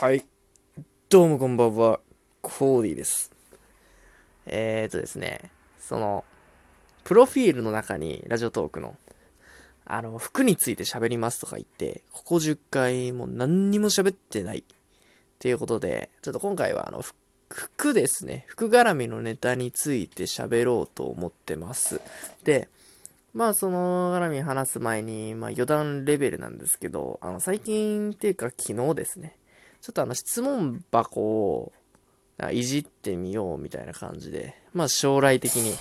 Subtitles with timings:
[0.00, 0.24] はい。
[1.10, 2.00] どうもこんばんは。
[2.40, 3.32] コーディです。
[4.46, 6.24] えーとですね、その、
[7.04, 8.96] プロフィールの中に、ラジオトークの、
[9.84, 14.60] あの、服について喋りますとか言って、ここ10回もう何にも喋ってない。
[14.60, 14.62] っ
[15.38, 17.04] ていうことで、ちょっと今回はあの、
[17.50, 18.46] 服ですね。
[18.48, 22.00] 服絡みのネタについて喋ろうと思ってます。
[22.44, 22.70] で、
[23.34, 29.36] まあその絡み話す前に、まあ余談レベルなんですけど、あの最近っていうか昨日ですね、
[29.80, 31.72] ちょっとあの質問箱を
[32.52, 35.74] いじってみようみたいな感じで、まあ将来的に、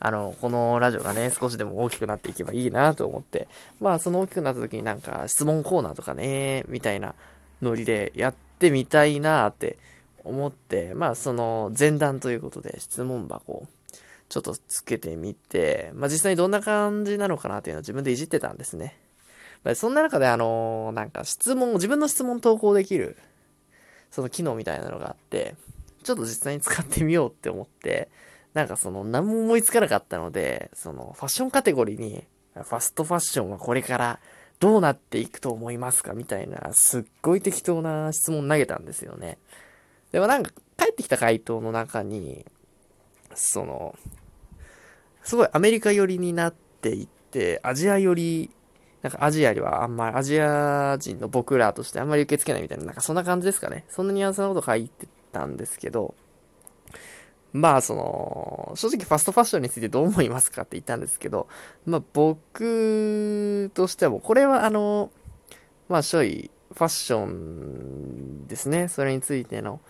[0.00, 3.48] あの、このラジオがね、少しでも大きくなっていけばいいなと思って、
[3.80, 7.14] まあその大きくなった時になんか質問コーナーとかね、みたいな
[7.60, 9.78] ノリでやってみたいなって
[10.24, 13.66] 思って、まあその前段ということで質問箱を
[14.28, 18.98] ちょっとつけてみて、まあ実際にどんな感じなのかなっていうのを自分でいじってたんですね。
[19.74, 23.16] そんな中であのなんか質問、自分の質問投稿できる、
[24.10, 25.56] その機能みたいなのがあって、
[26.02, 28.10] ちょっと実際に使ってみようって思って、
[28.52, 34.20] なんかその何も思いつかなかったので、そのファッションカテゴリーに、ファストファッションはこれから
[34.60, 39.38] どうなっていくと思いますかみたいな、すっごい適当な質問投げたんですよね。
[40.12, 42.46] でもなんか、返ってきた回答の中に、
[43.34, 43.96] その、
[45.24, 48.50] すごいアメリカ寄りになっていって、アジア寄り、
[49.04, 53.84] なんかアジアよりはあんまり、アジア人の僕らとしてあんまり受け付けないみたいな、なんかそんな感じですかね。
[53.90, 56.14] そんなニュアンスなこと書いてたんですけど、
[57.52, 61.48] まあその、正直ファストファッションについてどう思いますかって言ったんですけど、
[61.84, 65.10] まあ僕としてはもうこれはあの、
[65.90, 68.88] まあちょいファッションですね。
[68.88, 69.80] それについての、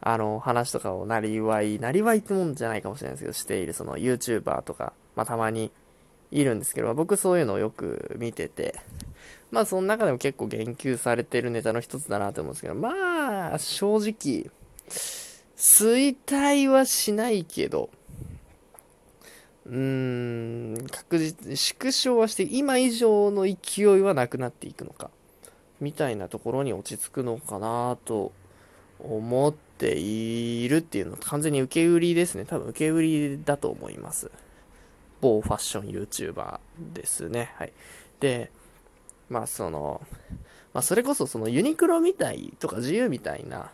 [0.00, 5.72] あの、話とかをなりわい、なりわいってもんじゃないかもしれないですけど、しているその YouTuber とか、まあたまに
[6.32, 8.74] いるんですけど、僕そういうのをよく見てて、
[9.50, 14.50] まあその中でも結構言及されてるネタの一つだなと思うんですけど、まあ正直、
[15.56, 17.90] 衰退はしないけど、
[19.66, 25.10] うーん、確実に縮小はして、今以上の勢いはなくなっていくのか、
[25.80, 28.32] みたいなところに落ち着くのかなと
[28.98, 32.46] 思っているっていうの完全に受け売りですね。
[32.46, 34.30] 多分受け売りだと思います。
[35.22, 36.58] 某ファッション YouTuber
[36.92, 37.52] ですね。
[37.56, 37.72] はい。
[38.20, 38.50] で、
[39.30, 40.02] まあその、
[40.74, 43.70] まあそれこそそのユニクロみたいとか自由みたいな、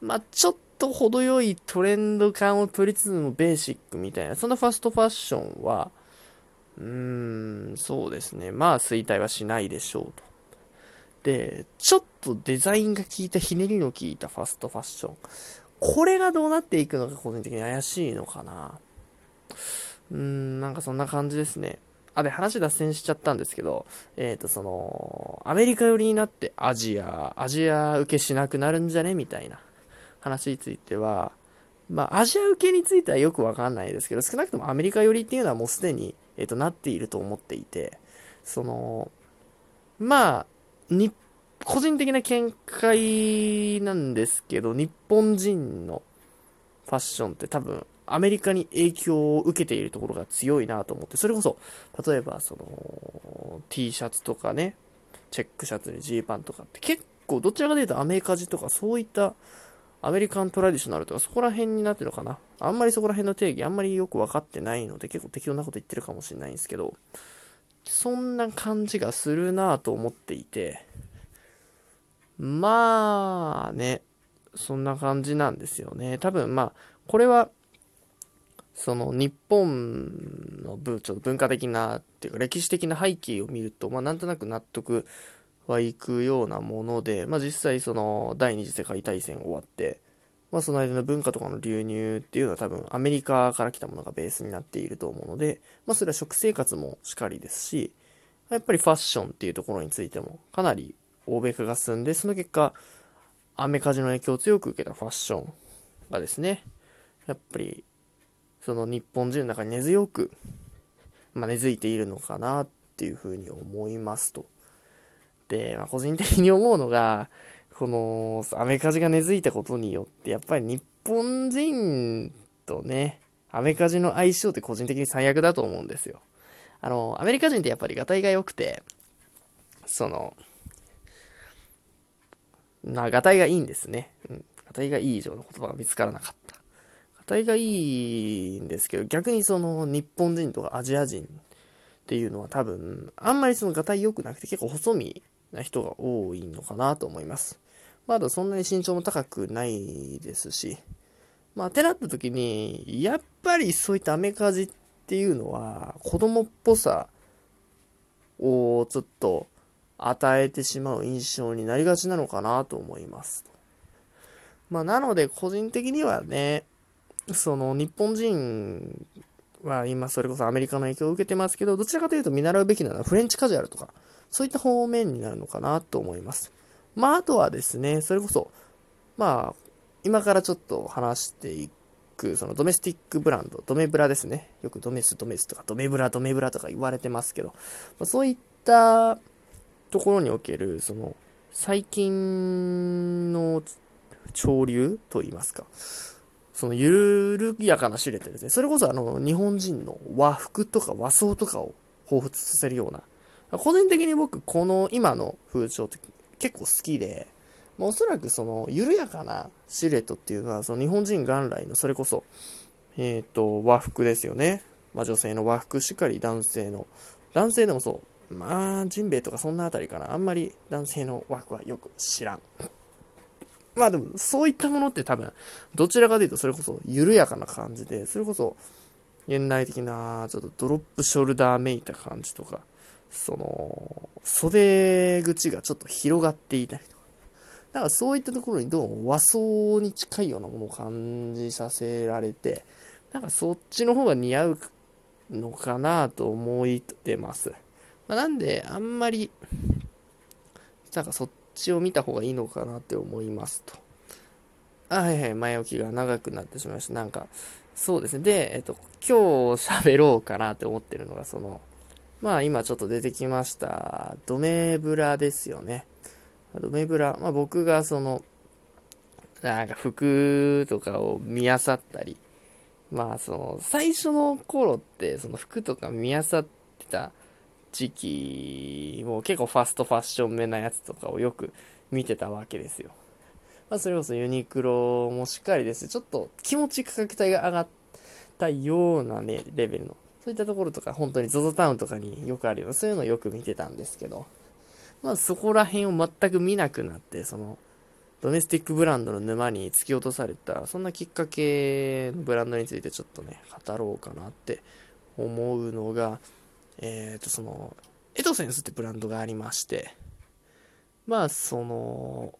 [0.00, 5.90] まあちょっと程よいトレンド感を取りつつもベーシックみたいな、そんなファストファッションは、
[6.76, 8.52] うーん、そうですね。
[8.52, 10.22] まあ衰退はしないでしょうと。
[11.22, 15.16] で、ちょっとデザインが効いた、ひねりの効いたファストファッション。
[15.80, 18.78] これがどうなっていくのか個人的に怪しいのかな。
[20.10, 21.78] うん、なんかそんな感じですね。
[22.14, 23.86] あ、で、話脱線しちゃったんですけど、
[24.16, 29.14] えっ、と、その、アメリカ寄りになってアジア、アジア受けしなくなるんじゃね？
[29.14, 29.60] みたいな
[30.20, 31.32] 話については、
[31.88, 37.98] まあ、アジア受けについてはよくわかんないですけど、少なくともアメリカ寄りっていうのはもうすでに、えっ、と、なっていると思っていて、
[38.42, 39.10] その、
[39.98, 40.46] まあ、
[40.90, 41.12] に、
[41.64, 46.02] 個人的な見解なんですけど、日本人の
[46.86, 51.58] ファッションって多分、アメリカに影響を受けているところが強いなと思って、それこそ、
[52.06, 54.76] 例えば、その、T シャツとかね、
[55.30, 59.34] チェックシャツにジーパンとかって結構、どちらかというとアメリカ人とかそういった
[60.00, 62.38] アメリカントラディショナルとかそこら辺になってるのかな。
[62.60, 66.94] あんまりそこら辺の定義あんまりよく分かってないので結構適当なこと言ってるかもしれないんですけど、
[67.84, 70.86] そんな感じがするなと思っていて、
[72.38, 74.02] まあね、
[74.54, 76.18] そんな感じなんですよね。
[76.18, 76.72] 多分まあ、
[77.06, 77.50] これは、
[78.78, 85.04] その日本の文ちょっと文化的なっていうか歴史的な背景を見ると、まあなんとなく納得
[85.66, 90.00] はいくようなもので、まあ実際その第二次世界大戦終わって、
[90.52, 97.92] まあその間の文化とかの流入っていうのは多分アメリカから来たものがベースになっていると思うので、まあそれは食生活もしかりですし、
[98.48, 100.94] やっぱりファッションっていうところについてもかなり
[101.26, 102.74] 欧米化が進んで、その結果、
[103.56, 105.52] アメカジの影響を強く受けたファッション
[106.12, 106.62] がですね、
[107.26, 107.82] やっぱり
[108.60, 110.30] その日本人の中に根強く、
[111.34, 114.46] まあ、根付いているのかなっていうふうに思いますと。
[115.48, 117.28] で、まあ、個人的に思うのが、
[117.74, 122.32] このアメカジが根付いたことによって、やっぱり日本人
[122.66, 123.20] とね、
[123.50, 126.20] アメカジの相性って個人的に最悪だと思うんですよ。
[126.80, 128.82] あの、アメリカ人ってやっぱりガタイが良くて、
[129.86, 130.36] その、
[132.84, 134.12] な、ガタイがいいんですね。
[134.28, 134.44] うん。
[134.66, 136.37] ガタイがいい以上の言葉が見つからなかった
[137.28, 137.34] た。
[137.34, 141.26] ガタイがいいんですけど、逆にその日本人とかアジア人っ
[142.06, 145.22] ていうのは多分、あんまりそのガタイ良くなくて結構細身
[145.52, 147.60] な人が多いのかなと思います。
[148.06, 150.78] まだそんなに身長も高くないですし、
[151.54, 154.70] まあ、ってなった時に、やっぱりそういったアメカジっ
[155.06, 157.08] ていうのは、子供っぽさ
[158.38, 159.46] をちょっと
[159.98, 163.44] 与えてしまう印象になりがちなのかなと思います。
[164.70, 166.64] まあ、なので、個人的にはね、
[167.34, 169.06] その日本人
[169.62, 173.88] は今それこそアメリカの影響を受けてますけど、どちらかというと見習うべきなのはフレンチカジュアルとか、
[174.30, 176.52] そういった方面になるのかなと思います。
[176.94, 178.50] まあ、あとはですね、それこそ、
[179.16, 179.68] まあ、
[180.04, 181.70] 今からちょっと話してい
[182.16, 184.50] く、そのドメスティックブランド、ドメブラですね。
[184.62, 187.54] よくドメス、ドメスとか、ドメブラ、ドメブラとか言われてますけど、ま
[188.00, 189.18] あ、そういった
[189.90, 191.14] ところにおける、その、
[191.52, 193.62] 最近の
[194.34, 195.64] 潮流と言いますか、
[196.58, 198.50] その緩やかなシルエットですね。
[198.50, 201.72] それこそあの、日本人の和服とか和装とかを
[202.08, 203.04] 彷彿させるような、
[203.60, 206.00] 個人的に僕、この今の風潮って
[206.40, 207.28] 結構好きで、
[207.78, 212.24] まあ、おそらくその緩やかなシルエットっていうのは、その日本人元来のそれこそ、
[212.96, 214.64] えっ、ー、と、和服ですよね。
[214.94, 216.88] まあ、女性の和服しっかり男性の、
[217.34, 218.02] 男性でもそ
[218.32, 220.12] う、まあ、ジンベエとかそんなあたりかな。
[220.12, 222.40] あんまり男性の和服はよく知らん。
[223.78, 225.32] まあでも、そういったものって多分、
[225.74, 228.56] どちらかというとそれこそ緩やかな感じで、それこそ、
[229.28, 232.60] 現代的な、ちょっとドロップショルダーめいた感じとか、
[233.10, 236.98] その、袖口がちょっと広がっていたりとか。
[237.72, 242.64] だからそういったところにどうも和装に近いようなものを感じさせられて、
[243.12, 244.58] なんかそっちの方が似合う
[245.30, 247.52] のかなと思ってます。
[248.06, 249.30] まあ、なんで、あんまり、
[250.94, 251.28] なんかそっ
[251.58, 253.74] ちを見た方がいいのかなって思いますと。
[254.88, 256.94] あ、はいはい、前置きが長くなってしまいました。
[256.94, 257.26] なんか、
[257.74, 258.20] そうですね。
[258.20, 258.76] で、えっと、
[259.06, 261.60] 今日喋ろうかなって思ってるのが、その、
[262.20, 265.86] まあ今ちょっと出てきました、ドメブラですよね。
[266.60, 268.24] ドメブラ、まあ僕がその、
[269.42, 272.16] なんか服とかを見漁ったり、
[272.90, 276.46] まあその、最初の頃ってその服とか見漁って
[276.90, 277.12] た
[277.72, 281.52] 時期も結構ファストファッションめなやつとかをよく
[281.90, 282.90] 見てたわけですよ。
[283.70, 287.68] まあそれこそユニクロもしっかりですちょっと気持ち価格帯が上がっ
[288.38, 289.96] たようなね、レベルの。
[290.24, 294.26] そういったところとか、本当に ZOZO タウンとかによくあるような、そういうのをよく見てたんですけど、
[295.02, 297.58] まあそこら辺を全く見なくなって、その、
[298.20, 304.62] ドメスティックブランドの沼に突き落とされた、そんなきっかけのブランドについてちょっとね、語ろうかなって
[305.16, 306.18] 思うのが、
[306.78, 307.76] えっ、ー、と、その、
[308.14, 309.94] エトセンスってブランドがありまして、
[311.06, 312.38] まあ、その、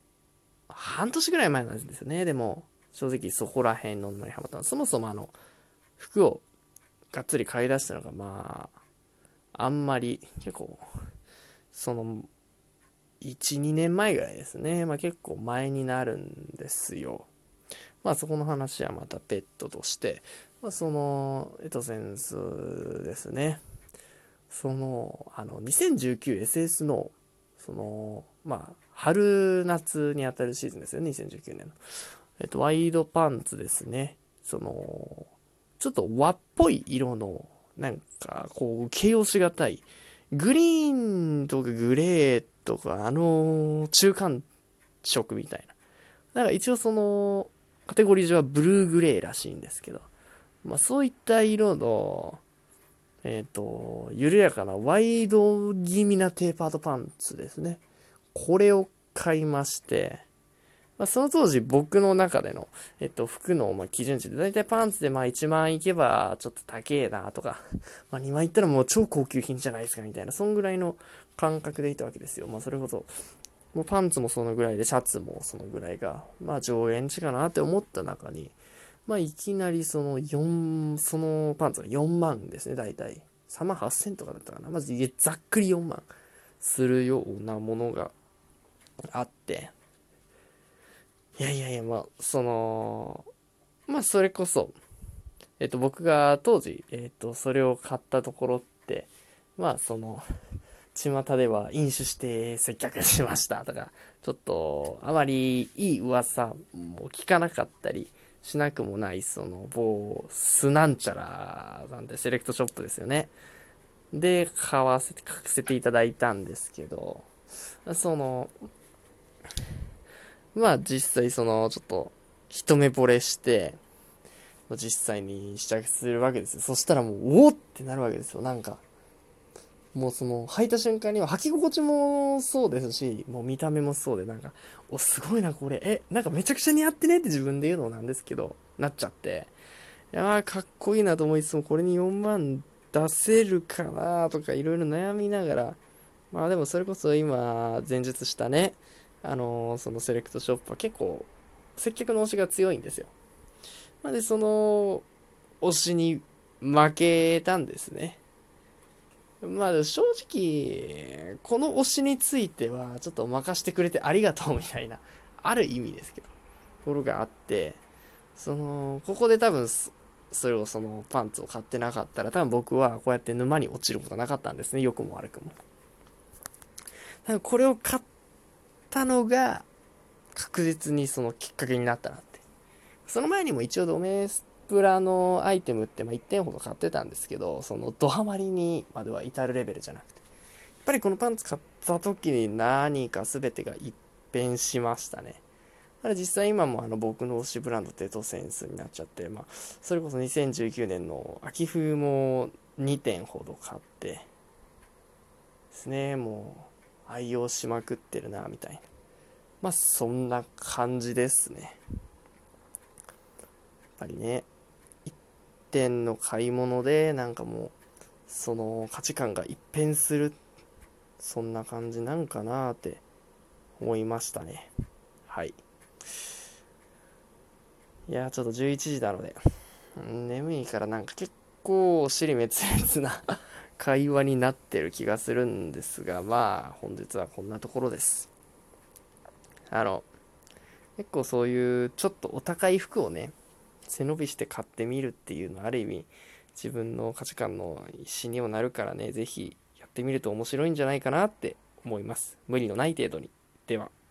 [0.69, 2.25] 半年ぐらい前なんですよね。
[2.25, 5.31] でも、正直そこら辺の沼にハマったそもそもあの、
[5.97, 6.41] 服を
[7.13, 10.79] がっつり買い出したのが、まあ、あんまり、結構、
[11.73, 12.23] その、
[13.21, 14.87] 1、2年前ぐらいですね。
[14.87, 17.27] まあ結構前になるんですよ。
[18.05, 20.23] まあそこの話はまたペットとして、
[20.63, 22.37] まあその、エトセンス
[23.03, 23.61] ですね。
[24.51, 27.11] その、あの、2019SS の、
[27.59, 31.73] その、まあ、春夏にあたるシーズンですよね、2019年の。
[32.41, 34.17] えっと、ワイドパンツですね。
[34.43, 35.27] その、
[35.79, 37.47] ちょっと和っぽい色の、
[37.77, 39.83] なんか、こう、形容しがたい。
[40.33, 44.43] グリーンとかグレーとか、あのー、中間
[45.03, 45.75] 色みたいな。
[46.35, 47.49] だから一応その、
[47.87, 50.03] カテゴリー上はブルーグレーらしいんですけど、
[50.65, 52.39] まあそういった色の、
[53.25, 57.79] えっ、ー、と、緩やかなワイド気味なテーパードパンツですね。
[58.33, 60.21] これを買いまして、
[60.99, 62.67] まあ、その当時僕の中での、
[63.01, 67.61] えっと、服のま基準値で、だいたいパンツでまあ1万いけばちょっと高えなとか、
[68.11, 70.97] まあ2万いったらもう超高級品じゃないですかみたいな、そんぐらいの
[71.37, 72.49] 感覚でいたわけですよ。
[72.49, 73.07] まあそれこそ、
[73.75, 78.51] もうパンツもそのぐらいで、シャツもそのぐらいが、まあ上限値かなって思った中に、
[79.09, 83.23] まあいきなりその4、そのパンツが4万ですね、大体。
[83.49, 84.69] 3万8000とかだったかな。
[84.69, 86.03] まずざっくり4万
[86.61, 88.11] するようなものが
[89.11, 89.71] あって、
[91.41, 93.25] いやいやいや、まあ、その、
[93.87, 94.73] まあ、それこそ、
[95.59, 99.07] えっと、僕が当時、えっと、それを買ったところって、
[99.57, 100.23] まあ、その、
[100.95, 103.91] 巷では飲酒して接客しましたとか、
[104.23, 108.11] ちょっと、あまりいい噂も聞かなかったり
[108.43, 113.29] しなくもない、その、某、スなんちゃらなんで、セレクトショップですよね。
[114.13, 117.23] で、買わせて、書かせていただいたんですけど、
[117.93, 118.49] その、
[120.55, 122.13] まあ実際その、ちょっと、
[122.49, 123.75] 一目惚れして、
[124.71, 126.61] 実際に試着するわけですよ。
[126.61, 128.43] そしたらもう、おおってなるわけですよ。
[128.43, 128.79] なんか、
[129.95, 134.53] もうその履いた瞬間には履き心地もそうですし、もう見た目もそうでなんか、
[134.91, 139.47] お、すごいなこれ、え、なんかめちゃくちゃ似合ってねって自分で言うのなんですけど、なっちゃって、
[140.13, 145.75] いやーかっこいいなと思いつつもこれに4万出せるかなとかいろいろ悩みながら、
[146.33, 148.75] まあでもそれこそ今前述したね、
[149.23, 151.25] あのー、そのセレクトショップは結構
[151.77, 153.07] 接客の推しが強いんですよ。
[154.03, 155.03] まあ、で、その
[155.61, 156.21] 推しに
[156.61, 158.19] 負けたんですね。
[159.43, 164.99] まあ正直、この推しについてはちょっと任してくれてありがとうみたいな、
[165.43, 166.33] ある意味ですけど、と
[166.87, 167.75] ころがあって、
[168.35, 169.69] その、ここで多分、
[170.31, 174.83] それをそのパンツを買ってなかったら多分僕はこうやって沼に落ちることなかったんですね。
[174.83, 175.53] 良くも悪くも。
[177.25, 178.03] 多分これを買っ
[178.91, 179.65] たのが
[180.35, 182.41] 確実にそのきっかけになったなって。
[183.07, 190.19] その前にも一応ドメスプラのアイテムってま1点ほど買ってたんですけど、そのドハマりにまでは至るレベルじゃなくて。
[190.19, 193.95] やっぱりこのパンツ買った時に何か全てが一
[194.33, 195.35] 変しましたね。
[196.03, 204.21] ただ実際今もあの僕の推しブランドテトセンスになっちゃって、まあ、それこそ2019年の秋冬も2点ほど買ってで
[205.73, 206.57] すね、も
[207.09, 208.81] う愛用しまくってるな、みたいな。
[209.61, 211.77] まあそんな感じですね。
[211.91, 211.99] やっ
[213.99, 214.45] ぱりね、
[215.71, 217.71] 点の買い物でなんかもう
[218.27, 220.33] その価値観が一変する、
[221.19, 222.99] そんな感じなんかなって
[223.81, 224.71] 思いましたね。
[225.27, 225.55] はい。
[228.09, 229.35] いや、ちょっと11時なので、
[230.07, 231.33] 眠いからなんか結
[231.63, 233.23] 構尻滅裂な
[233.79, 238.29] 会話になってる気がするんですが、まあ、本日はこんなところです。
[239.71, 240.03] あの、
[240.97, 243.33] 結構そういうちょっとお高い服をね、
[243.89, 246.05] 背伸びして買ってみるっていうのはある意味
[246.55, 252.37] 自分の価値観の一にもなるからね、是非やってみると面白いんじゃないかなって思います。
[252.49, 253.31] 無理のない程度に。
[253.67, 253.91] では。